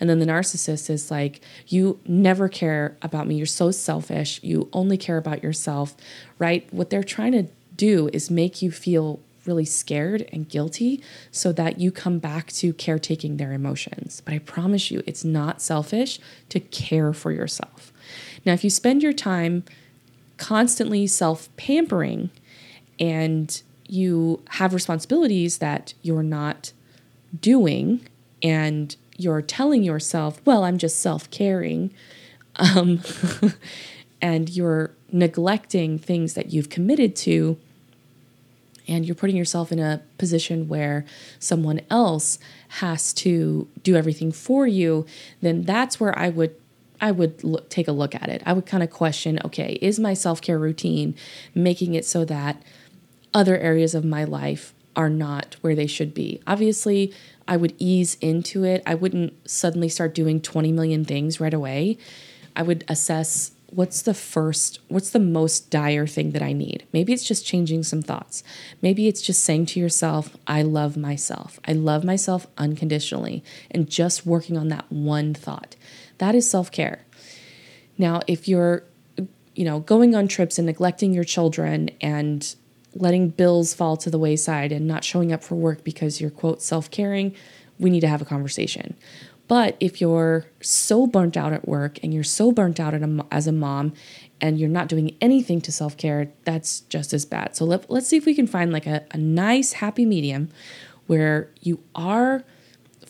[0.00, 3.34] and then the narcissist is like, you never care about me.
[3.34, 4.40] You're so selfish.
[4.42, 5.96] You only care about yourself,
[6.38, 6.66] right?
[6.72, 11.78] What they're trying to do is make you feel really scared and guilty so that
[11.78, 14.22] you come back to caretaking their emotions.
[14.24, 17.92] But I promise you, it's not selfish to care for yourself.
[18.44, 19.64] Now, if you spend your time
[20.38, 22.30] constantly self pampering
[22.98, 26.72] and you have responsibilities that you're not
[27.40, 28.06] doing
[28.42, 31.92] and you're telling yourself, well, I'm just self caring,
[32.56, 33.00] um,
[34.22, 37.58] and you're neglecting things that you've committed to,
[38.86, 41.04] and you're putting yourself in a position where
[41.38, 45.04] someone else has to do everything for you,
[45.42, 46.54] then that's where I would
[47.00, 48.42] I would look, take a look at it.
[48.44, 51.14] I would kind of question okay, is my self care routine
[51.54, 52.62] making it so that
[53.34, 56.40] other areas of my life are not where they should be?
[56.46, 57.12] Obviously,
[57.46, 58.82] I would ease into it.
[58.84, 61.98] I wouldn't suddenly start doing 20 million things right away.
[62.56, 66.86] I would assess what's the first, what's the most dire thing that I need?
[66.92, 68.42] Maybe it's just changing some thoughts.
[68.80, 71.60] Maybe it's just saying to yourself, I love myself.
[71.66, 75.76] I love myself unconditionally, and just working on that one thought.
[76.18, 77.04] That is self care.
[77.96, 78.84] Now, if you're,
[79.54, 82.54] you know, going on trips and neglecting your children and
[82.94, 86.62] letting bills fall to the wayside and not showing up for work because you're, quote,
[86.62, 87.34] self caring,
[87.78, 88.96] we need to have a conversation.
[89.48, 92.94] But if you're so burnt out at work and you're so burnt out
[93.32, 93.94] as a mom
[94.40, 97.56] and you're not doing anything to self care, that's just as bad.
[97.56, 100.50] So let, let's see if we can find like a, a nice, happy medium
[101.06, 102.44] where you are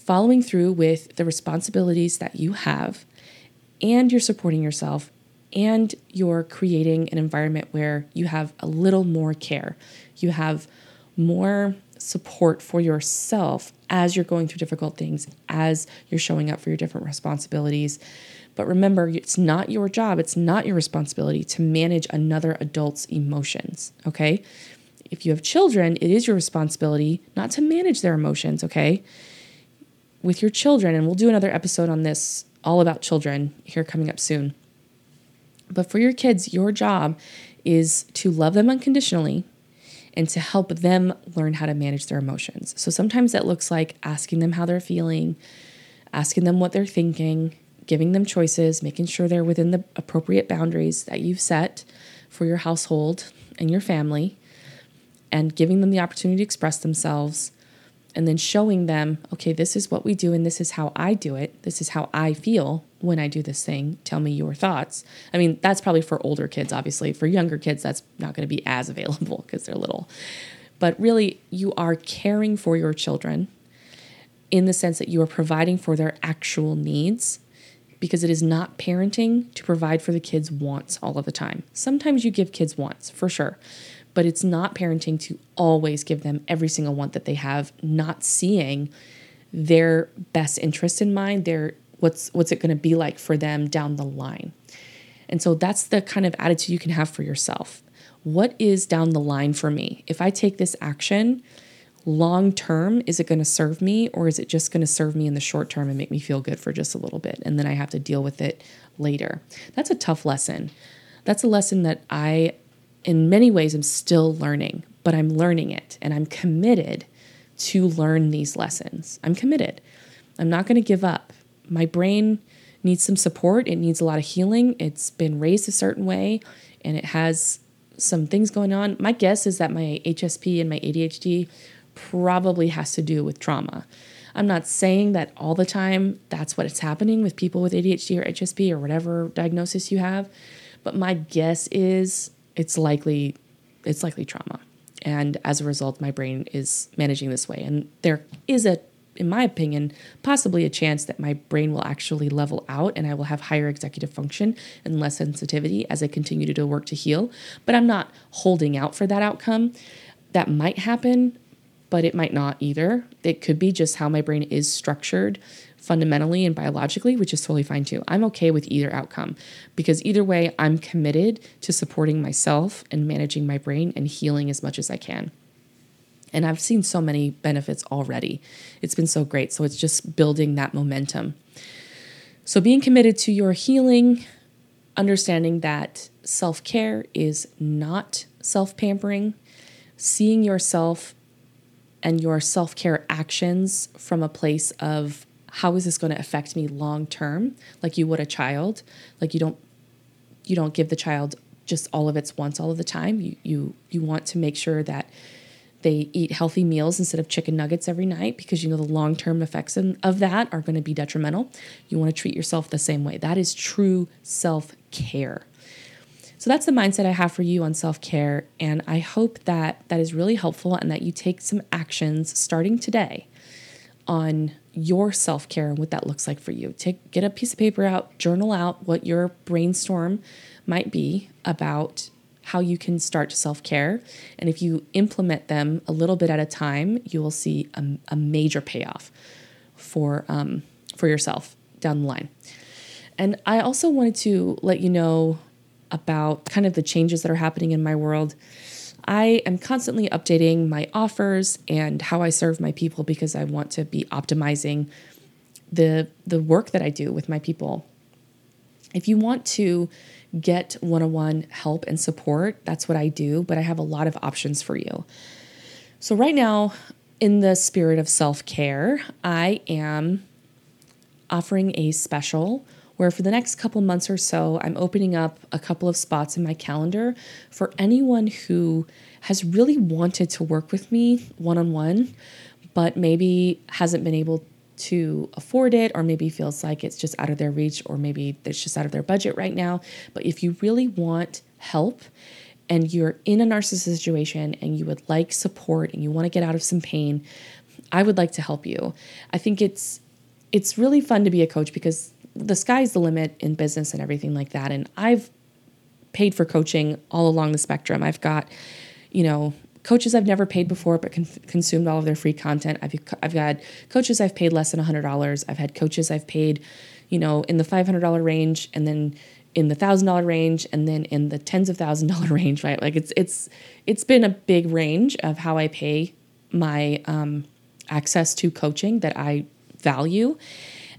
[0.08, 3.04] following through with the responsibilities that you have
[3.82, 5.12] and you're supporting yourself
[5.52, 9.76] and you're creating an environment where you have a little more care.
[10.16, 10.66] You have
[11.14, 16.70] more support for yourself as you're going through difficult things, as you're showing up for
[16.70, 17.98] your different responsibilities.
[18.54, 23.92] But remember, it's not your job, it's not your responsibility to manage another adult's emotions,
[24.06, 24.42] okay?
[25.10, 29.02] If you have children, it is your responsibility not to manage their emotions, okay?
[30.22, 34.10] With your children, and we'll do another episode on this all about children here coming
[34.10, 34.54] up soon.
[35.70, 37.18] But for your kids, your job
[37.64, 39.44] is to love them unconditionally
[40.14, 42.74] and to help them learn how to manage their emotions.
[42.76, 45.36] So sometimes that looks like asking them how they're feeling,
[46.12, 47.54] asking them what they're thinking,
[47.86, 51.84] giving them choices, making sure they're within the appropriate boundaries that you've set
[52.28, 54.36] for your household and your family,
[55.30, 57.52] and giving them the opportunity to express themselves
[58.14, 61.14] and then showing them, okay, this is what we do and this is how I
[61.14, 61.62] do it.
[61.62, 63.98] This is how I feel when I do this thing.
[64.04, 65.04] Tell me your thoughts.
[65.32, 67.12] I mean, that's probably for older kids, obviously.
[67.12, 70.08] For younger kids, that's not going to be as available because they're little.
[70.78, 73.48] But really, you are caring for your children
[74.50, 77.40] in the sense that you are providing for their actual needs
[78.00, 81.64] because it is not parenting to provide for the kids' wants all of the time.
[81.72, 83.58] Sometimes you give kids wants, for sure
[84.18, 88.24] but it's not parenting to always give them every single want that they have, not
[88.24, 88.88] seeing
[89.52, 93.68] their best interest in mind, their what's what's it going to be like for them
[93.68, 94.52] down the line.
[95.28, 97.80] And so that's the kind of attitude you can have for yourself.
[98.24, 100.02] What is down the line for me?
[100.08, 101.40] If I take this action,
[102.04, 105.14] long term, is it going to serve me or is it just going to serve
[105.14, 107.40] me in the short term and make me feel good for just a little bit?
[107.46, 108.64] And then I have to deal with it
[108.98, 109.42] later.
[109.76, 110.72] That's a tough lesson.
[111.24, 112.54] That's a lesson that I
[113.08, 117.06] in many ways I'm still learning, but I'm learning it and I'm committed
[117.56, 119.18] to learn these lessons.
[119.24, 119.80] I'm committed.
[120.38, 121.32] I'm not going to give up.
[121.70, 122.38] My brain
[122.82, 124.76] needs some support, it needs a lot of healing.
[124.78, 126.40] It's been raised a certain way
[126.84, 127.60] and it has
[127.96, 128.94] some things going on.
[129.00, 131.48] My guess is that my HSP and my ADHD
[131.94, 133.86] probably has to do with trauma.
[134.34, 138.20] I'm not saying that all the time that's what is happening with people with ADHD
[138.20, 140.28] or HSP or whatever diagnosis you have,
[140.84, 143.36] but my guess is it's likely
[143.84, 144.60] it's likely trauma.
[145.02, 147.62] And as a result, my brain is managing this way.
[147.62, 148.80] And there is a
[149.16, 149.90] in my opinion,
[150.22, 153.66] possibly a chance that my brain will actually level out and I will have higher
[153.66, 157.28] executive function and less sensitivity as I continue to do work to heal.
[157.66, 159.72] But I'm not holding out for that outcome.
[160.32, 161.36] That might happen,
[161.90, 163.08] but it might not either.
[163.24, 165.40] It could be just how my brain is structured
[165.88, 168.04] fundamentally and biologically, which is totally fine too.
[168.06, 169.36] I'm okay with either outcome
[169.74, 174.62] because either way, I'm committed to supporting myself and managing my brain and healing as
[174.62, 175.32] much as I can.
[176.30, 178.42] And I've seen so many benefits already.
[178.82, 179.50] It's been so great.
[179.50, 181.34] So it's just building that momentum.
[182.44, 184.26] So being committed to your healing,
[184.94, 189.32] understanding that self care is not self pampering,
[189.96, 191.14] seeing yourself
[192.02, 196.56] and your self care actions from a place of how is this going to affect
[196.56, 198.82] me long term like you would a child
[199.20, 199.56] like you don't
[200.44, 201.34] you don't give the child
[201.66, 204.56] just all of its wants all of the time you you you want to make
[204.56, 205.08] sure that
[205.82, 209.14] they eat healthy meals instead of chicken nuggets every night because you know the long
[209.14, 211.50] term effects of that are going to be detrimental.
[211.88, 213.16] You want to treat yourself the same way.
[213.16, 215.42] That is true self care.
[216.38, 218.46] So that's the mindset I have for you on self care.
[218.58, 222.78] And I hope that that is really helpful and that you take some actions starting
[222.78, 223.26] today
[224.06, 224.52] on
[224.84, 226.74] your self care and what that looks like for you.
[226.76, 230.20] Take get a piece of paper out, journal out what your brainstorm
[230.66, 232.10] might be about
[232.44, 234.00] how you can start to self care.
[234.38, 237.84] And if you implement them a little bit at a time, you will see a,
[238.08, 239.10] a major payoff
[239.76, 240.62] for um,
[240.96, 242.28] for yourself down the line.
[243.18, 245.38] And I also wanted to let you know
[245.90, 248.34] about kind of the changes that are happening in my world.
[249.08, 253.70] I am constantly updating my offers and how I serve my people because I want
[253.72, 254.88] to be optimizing
[255.72, 257.86] the the work that I do with my people.
[258.94, 259.88] If you want to
[260.38, 264.16] get one-on-one help and support, that's what I do, but I have a lot of
[264.22, 265.06] options for you.
[266.00, 266.74] So right now,
[267.18, 270.24] in the spirit of self-care, I am
[271.30, 272.64] offering a special
[272.98, 276.36] where for the next couple months or so, I'm opening up a couple of spots
[276.36, 277.14] in my calendar
[277.50, 278.86] for anyone who
[279.22, 282.12] has really wanted to work with me one on one,
[282.74, 284.44] but maybe hasn't been able
[284.76, 288.36] to afford it, or maybe feels like it's just out of their reach, or maybe
[288.44, 289.80] it's just out of their budget right now.
[290.12, 292.02] But if you really want help,
[292.68, 296.28] and you're in a narcissist situation and you would like support and you want to
[296.28, 297.24] get out of some pain,
[297.90, 298.92] I would like to help you.
[299.32, 300.00] I think it's
[300.50, 302.12] it's really fun to be a coach because
[302.46, 304.70] the sky's the limit in business and everything like that.
[304.70, 305.30] And I've
[306.12, 308.02] paid for coaching all along the spectrum.
[308.02, 308.48] I've got,
[309.10, 312.78] you know, coaches I've never paid before but con- consumed all of their free content.
[312.82, 313.56] I've I've got
[313.88, 315.44] coaches I've paid less than $100.
[315.48, 316.62] I've had coaches I've paid,
[317.08, 319.14] you know, in the $500 range and then
[319.54, 322.80] in the $1000 range and then in the tens of thousand dollar range, right?
[322.80, 323.48] Like it's it's
[323.86, 326.14] it's been a big range of how I pay
[326.52, 327.44] my um,
[327.88, 329.46] access to coaching that I
[329.80, 330.36] value.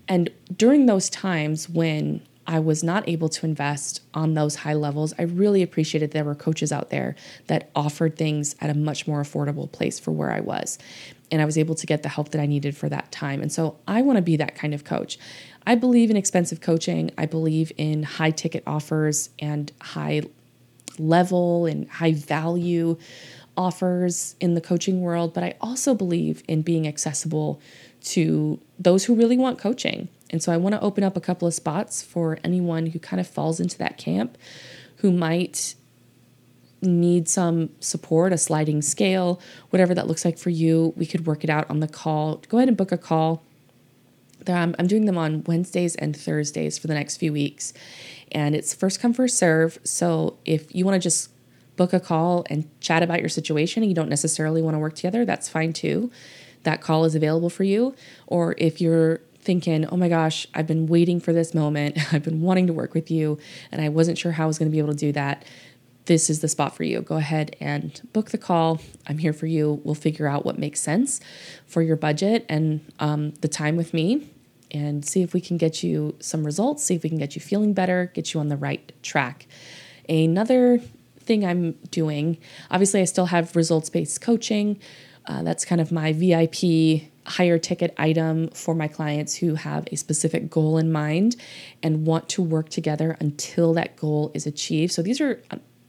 [0.09, 5.13] And during those times when I was not able to invest on those high levels,
[5.19, 9.21] I really appreciated there were coaches out there that offered things at a much more
[9.21, 10.79] affordable place for where I was.
[11.31, 13.43] And I was able to get the help that I needed for that time.
[13.43, 15.19] And so I want to be that kind of coach.
[15.67, 17.11] I believe in expensive coaching.
[17.19, 20.23] I believe in high ticket offers and high
[20.97, 22.97] level and high value
[23.55, 27.61] offers in the coaching world, but I also believe in being accessible
[28.01, 30.09] to those who really want coaching.
[30.29, 33.19] And so I want to open up a couple of spots for anyone who kind
[33.19, 34.37] of falls into that camp
[34.97, 35.75] who might
[36.81, 40.93] need some support, a sliding scale, whatever that looks like for you.
[40.95, 42.41] We could work it out on the call.
[42.47, 43.43] Go ahead and book a call.
[44.47, 47.73] I'm, doing them on Wednesdays and Thursdays for the next few weeks.
[48.31, 49.79] And it's first come, first serve.
[49.83, 51.29] So if you want to just
[51.75, 54.95] book a call and chat about your situation and you don't necessarily want to work
[54.95, 56.09] together, that's fine too.
[56.63, 57.95] That call is available for you.
[58.27, 61.97] Or if you're thinking, oh my gosh, I've been waiting for this moment.
[62.13, 63.37] I've been wanting to work with you,
[63.71, 65.45] and I wasn't sure how I was going to be able to do that.
[66.05, 67.01] This is the spot for you.
[67.01, 68.81] Go ahead and book the call.
[69.07, 69.79] I'm here for you.
[69.83, 71.21] We'll figure out what makes sense
[71.67, 74.27] for your budget and um, the time with me
[74.71, 77.41] and see if we can get you some results, see if we can get you
[77.41, 79.47] feeling better, get you on the right track.
[80.07, 80.79] Another
[81.19, 82.39] thing I'm doing,
[82.71, 84.79] obviously, I still have results based coaching.
[85.29, 89.95] Uh, that's kind of my VIP higher ticket item for my clients who have a
[89.95, 91.35] specific goal in mind
[91.83, 94.91] and want to work together until that goal is achieved.
[94.91, 95.41] So these are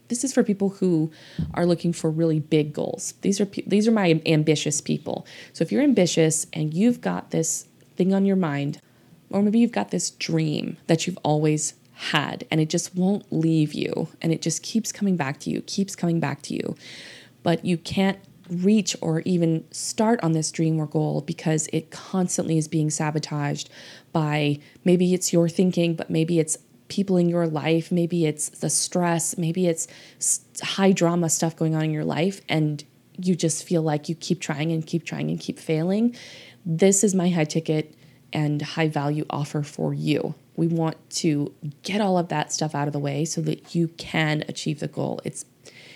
[0.09, 1.09] this is for people who
[1.53, 3.15] are looking for really big goals.
[3.21, 5.25] These are these are my ambitious people.
[5.53, 8.79] So if you're ambitious and you've got this thing on your mind
[9.31, 13.73] or maybe you've got this dream that you've always had and it just won't leave
[13.73, 16.75] you and it just keeps coming back to you, keeps coming back to you.
[17.41, 18.19] But you can't
[18.51, 23.69] reach or even start on this dream or goal because it constantly is being sabotaged
[24.11, 26.57] by maybe it's your thinking, but maybe it's
[26.89, 29.87] people in your life, maybe it's the stress, maybe it's
[30.61, 32.83] high drama stuff going on in your life, and
[33.17, 36.13] you just feel like you keep trying and keep trying and keep failing.
[36.65, 37.95] This is my high ticket
[38.33, 40.35] and high value offer for you.
[40.57, 43.87] We want to get all of that stuff out of the way so that you
[43.89, 45.21] can achieve the goal.
[45.23, 45.45] It's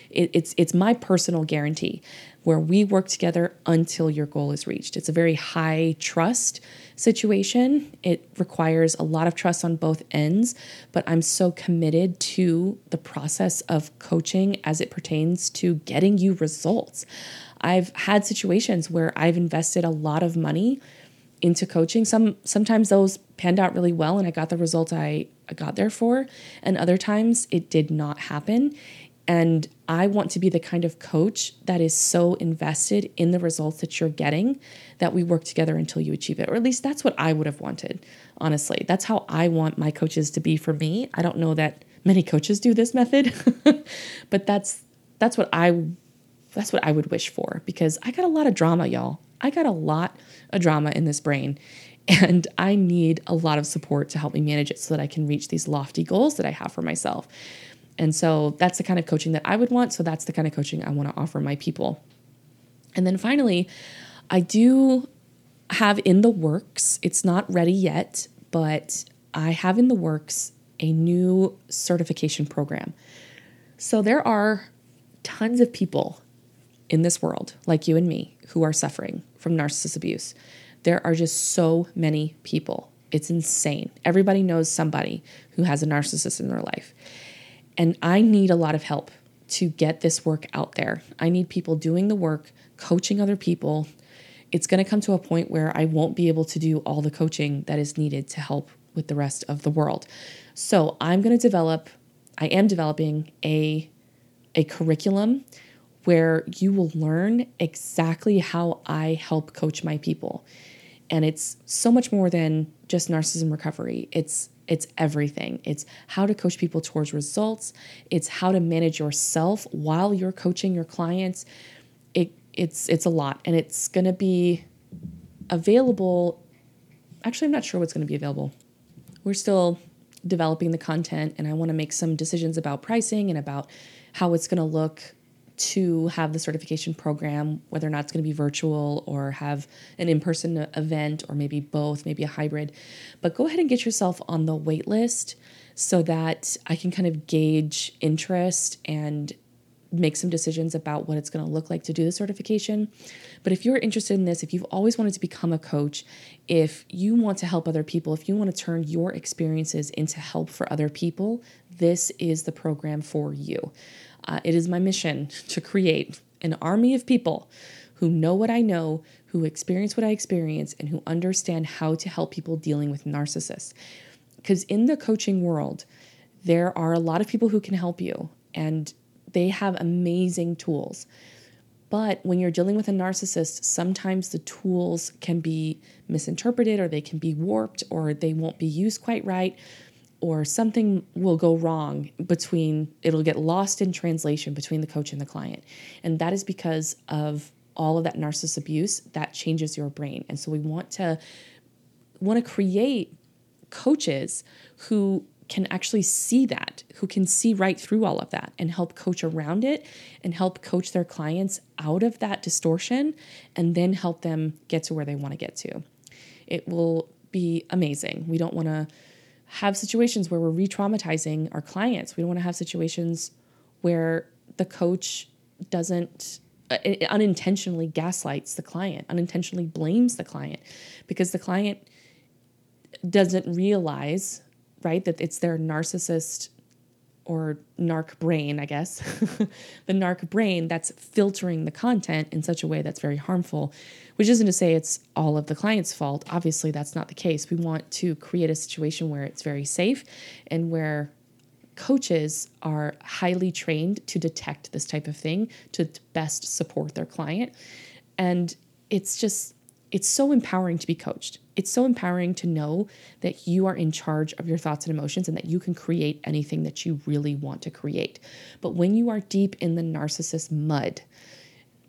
[0.09, 2.01] it, it's it's my personal guarantee
[2.45, 4.95] where we work together until your goal is reached.
[4.95, 6.61] It's a very high trust
[6.95, 7.91] situation.
[8.03, 10.53] It requires a lot of trust on both ends,
[10.91, 16.35] but I'm so committed to the process of coaching as it pertains to getting you
[16.35, 17.07] results.
[17.61, 20.79] I've had situations where I've invested a lot of money
[21.41, 22.05] into coaching.
[22.05, 25.75] Some sometimes those panned out really well and I got the result I, I got
[25.75, 26.27] there for,
[26.61, 28.75] and other times it did not happen.
[29.27, 33.39] And I want to be the kind of coach that is so invested in the
[33.39, 34.59] results that you're getting
[34.99, 36.49] that we work together until you achieve it.
[36.49, 38.05] Or at least that's what I would have wanted,
[38.37, 38.85] honestly.
[38.87, 41.09] That's how I want my coaches to be for me.
[41.13, 43.33] I don't know that many coaches do this method,
[44.29, 44.83] but that's
[45.17, 45.85] that's what I
[46.53, 49.19] that's what I would wish for because I got a lot of drama, y'all.
[49.41, 50.15] I got a lot
[50.51, 51.59] of drama in this brain
[52.07, 55.07] and I need a lot of support to help me manage it so that I
[55.07, 57.27] can reach these lofty goals that I have for myself.
[57.97, 59.93] And so that's the kind of coaching that I would want.
[59.93, 62.03] So that's the kind of coaching I want to offer my people.
[62.95, 63.67] And then finally,
[64.29, 65.07] I do
[65.71, 70.91] have in the works, it's not ready yet, but I have in the works a
[70.91, 72.93] new certification program.
[73.77, 74.69] So there are
[75.23, 76.21] tons of people
[76.89, 80.35] in this world, like you and me, who are suffering from narcissist abuse.
[80.83, 82.91] There are just so many people.
[83.11, 83.89] It's insane.
[84.03, 86.93] Everybody knows somebody who has a narcissist in their life.
[87.77, 89.11] And I need a lot of help
[89.47, 91.03] to get this work out there.
[91.19, 93.87] I need people doing the work, coaching other people.
[94.51, 97.01] It's going to come to a point where I won't be able to do all
[97.01, 100.07] the coaching that is needed to help with the rest of the world.
[100.53, 101.89] So, I'm going to develop
[102.37, 103.89] I am developing a
[104.55, 105.43] a curriculum
[106.05, 110.45] where you will learn exactly how I help coach my people.
[111.09, 114.07] And it's so much more than just narcissism recovery.
[114.11, 115.59] It's it's everything.
[115.63, 117.73] It's how to coach people towards results.
[118.09, 121.45] It's how to manage yourself while you're coaching your clients.
[122.13, 124.65] It it's it's a lot and it's going to be
[125.49, 126.45] available
[127.25, 128.53] Actually, I'm not sure what's going to be available.
[129.23, 129.79] We're still
[130.25, 133.67] developing the content and I want to make some decisions about pricing and about
[134.13, 135.01] how it's going to look
[135.57, 139.67] to have the certification program, whether or not it's going to be virtual or have
[139.97, 142.71] an in person event or maybe both, maybe a hybrid.
[143.21, 145.35] But go ahead and get yourself on the wait list
[145.75, 149.33] so that I can kind of gauge interest and
[149.91, 152.91] make some decisions about what it's going to look like to do the certification.
[153.43, 156.05] But if you're interested in this, if you've always wanted to become a coach,
[156.47, 160.19] if you want to help other people, if you want to turn your experiences into
[160.19, 161.43] help for other people,
[161.77, 163.71] this is the program for you.
[164.25, 167.49] Uh, it is my mission to create an army of people
[167.95, 172.09] who know what I know, who experience what I experience, and who understand how to
[172.09, 173.73] help people dealing with narcissists.
[174.35, 175.85] Because in the coaching world,
[176.43, 178.93] there are a lot of people who can help you, and
[179.31, 181.07] they have amazing tools.
[181.89, 187.01] But when you're dealing with a narcissist, sometimes the tools can be misinterpreted or they
[187.01, 189.57] can be warped or they won't be used quite right
[190.21, 195.21] or something will go wrong between it'll get lost in translation between the coach and
[195.21, 195.63] the client
[196.03, 200.39] and that is because of all of that narcissist abuse that changes your brain and
[200.39, 201.17] so we want to
[202.19, 203.13] want to create
[203.69, 204.43] coaches
[204.89, 208.95] who can actually see that, who can see right through all of that and help
[208.95, 209.85] coach around it
[210.23, 213.13] and help coach their clients out of that distortion
[213.55, 215.83] and then help them get to where they want to get to.
[216.47, 218.25] It will be amazing.
[218.27, 218.87] We don't want to
[219.55, 222.17] have situations where we're re traumatizing our clients.
[222.17, 223.31] We don't want to have situations
[223.81, 224.27] where
[224.57, 225.29] the coach
[225.69, 226.39] doesn't
[226.69, 226.77] uh,
[227.09, 230.59] unintentionally gaslights the client, unintentionally blames the client
[231.07, 231.79] because the client
[233.09, 234.41] doesn't realize,
[234.83, 236.49] right, that it's their narcissist
[237.25, 238.99] or narc brain, I guess,
[239.87, 243.73] the narc brain that's filtering the content in such a way that's very harmful,
[244.15, 246.23] which isn't to say it's all of the client's fault.
[246.29, 247.49] Obviously, that's not the case.
[247.49, 250.03] We want to create a situation where it's very safe
[250.47, 251.11] and where
[251.75, 257.53] coaches are highly trained to detect this type of thing to best support their client.
[258.17, 258.55] And
[258.89, 259.54] it's just,
[259.95, 262.87] it's so empowering to be coached it's so empowering to know
[263.21, 266.19] that you are in charge of your thoughts and emotions and that you can create
[266.23, 268.19] anything that you really want to create.
[268.61, 271.01] But when you are deep in the narcissist mud,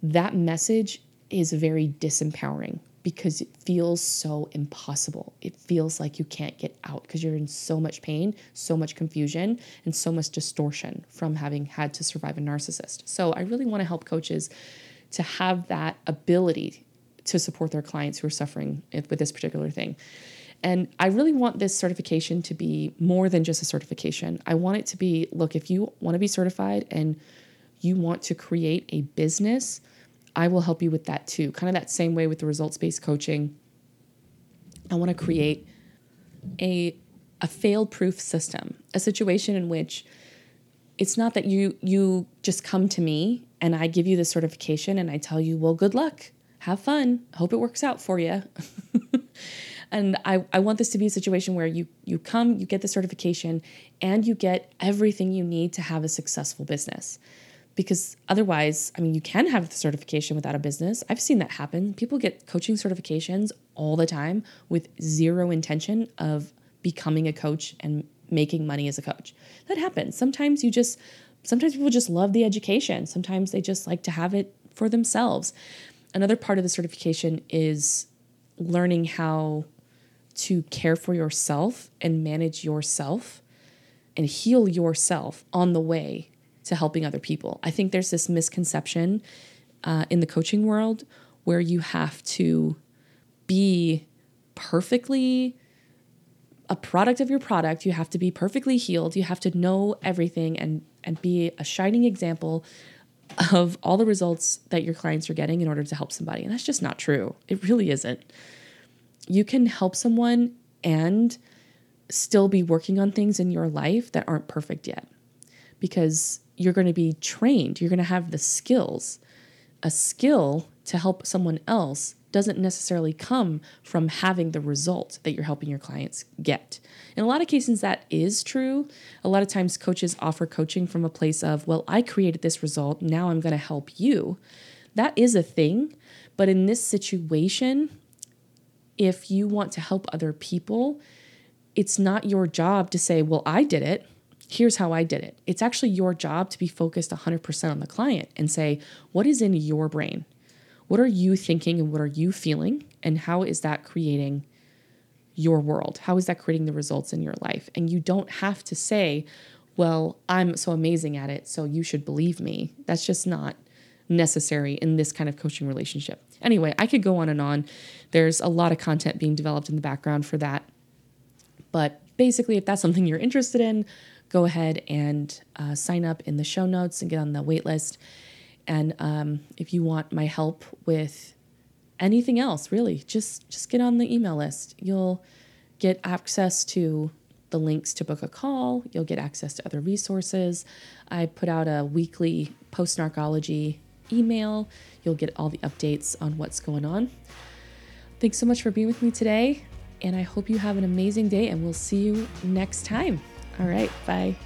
[0.03, 5.33] that message is very disempowering because it feels so impossible.
[5.41, 8.97] It feels like you can't get out because you're in so much pain, so much
[8.97, 13.09] confusion, and so much distortion from having had to survive a narcissist.
[13.09, 14.51] So I really want to help coaches
[15.13, 16.86] to have that ability
[17.27, 19.97] to support their clients who are suffering with this particular thing.
[20.63, 24.43] And I really want this certification to be more than just a certification.
[24.47, 27.21] I want it to be look, if you want to be certified and
[27.81, 29.81] you want to create a business,
[30.35, 31.53] I will help you with that too.
[31.53, 33.57] Kind of that same way with the results based coaching.
[34.91, 35.67] I want to create
[36.61, 36.97] a
[37.43, 40.07] a fail proof system, a situation in which
[40.97, 44.99] it's not that you you just come to me and I give you the certification
[44.99, 46.31] and I tell you, well, good luck
[46.67, 47.21] have fun.
[47.35, 48.43] Hope it works out for you.
[49.93, 52.83] and I, I want this to be a situation where you you come, you get
[52.83, 53.63] the certification,
[54.03, 57.21] and you get everything you need to have a successful business.
[57.77, 61.05] Because otherwise, I mean, you can have the certification without a business.
[61.09, 61.95] I've seen that happen.
[61.95, 66.53] People get coaching certifications all the time with zero intention of
[66.83, 69.37] becoming a coach and making money as a coach.
[69.69, 70.19] That happens.
[70.19, 70.99] Sometimes you just
[71.45, 73.07] sometimes people just love the education.
[73.07, 75.55] Sometimes they just like to have it for themselves
[76.17, 78.07] another part of the certification is
[78.57, 79.67] learning how
[80.35, 83.43] to care for yourself and manage yourself
[84.17, 86.31] and heal yourself on the way
[86.65, 87.61] to helping other people.
[87.63, 89.23] I think there's this misconception
[89.85, 91.05] uh, in the coaching world
[91.45, 92.77] where you have to
[93.47, 94.07] be
[94.55, 95.55] perfectly
[96.71, 97.85] a product of your product.
[97.85, 99.17] You have to be perfectly healed.
[99.17, 102.65] You have to know everything and and be a shining example
[103.53, 106.43] of all the results that your clients are getting in order to help somebody.
[106.43, 107.35] And that's just not true.
[107.49, 108.23] It really isn't.
[109.29, 110.55] You can help someone
[110.85, 111.37] and
[112.09, 115.09] still be working on things in your life that aren't perfect yet
[115.81, 119.19] because you're going to be trained, you're going to have the skills.
[119.83, 125.45] A skill to help someone else doesn't necessarily come from having the result that you're
[125.45, 126.79] helping your clients get.
[127.17, 128.89] In a lot of cases, that is true.
[129.25, 132.63] A lot of times, coaches offer coaching from a place of, well, I created this
[132.63, 134.37] result, now I'm going to help you.
[134.95, 135.97] That is a thing.
[136.37, 137.89] But in this situation,
[138.99, 141.01] if you want to help other people,
[141.75, 144.07] it's not your job to say, well, I did it.
[144.51, 145.39] Here's how I did it.
[145.47, 148.79] It's actually your job to be focused 100% on the client and say,
[149.13, 150.27] what is in your brain?
[150.89, 152.85] What are you thinking and what are you feeling?
[153.03, 154.47] And how is that creating
[155.35, 155.99] your world?
[156.03, 157.69] How is that creating the results in your life?
[157.75, 159.27] And you don't have to say,
[159.77, 162.73] well, I'm so amazing at it, so you should believe me.
[162.87, 163.57] That's just not
[164.09, 166.23] necessary in this kind of coaching relationship.
[166.41, 167.67] Anyway, I could go on and on.
[168.13, 170.65] There's a lot of content being developed in the background for that.
[171.73, 173.85] But basically, if that's something you're interested in,
[174.29, 177.67] go ahead and uh, sign up in the show notes and get on the wait
[177.67, 177.99] list.
[178.67, 181.35] And um, if you want my help with
[182.01, 184.75] anything else, really, just just get on the email list.
[184.79, 185.25] You'll
[185.79, 187.11] get access to
[187.51, 188.85] the links to book a call.
[188.93, 190.65] You'll get access to other resources.
[191.09, 193.79] I put out a weekly post narcology
[194.13, 194.69] email.
[195.03, 197.11] You'll get all the updates on what's going on.
[198.21, 199.65] Thanks so much for being with me today,
[200.01, 203.21] and I hope you have an amazing day, and we'll see you next time.
[203.61, 204.37] All right, bye.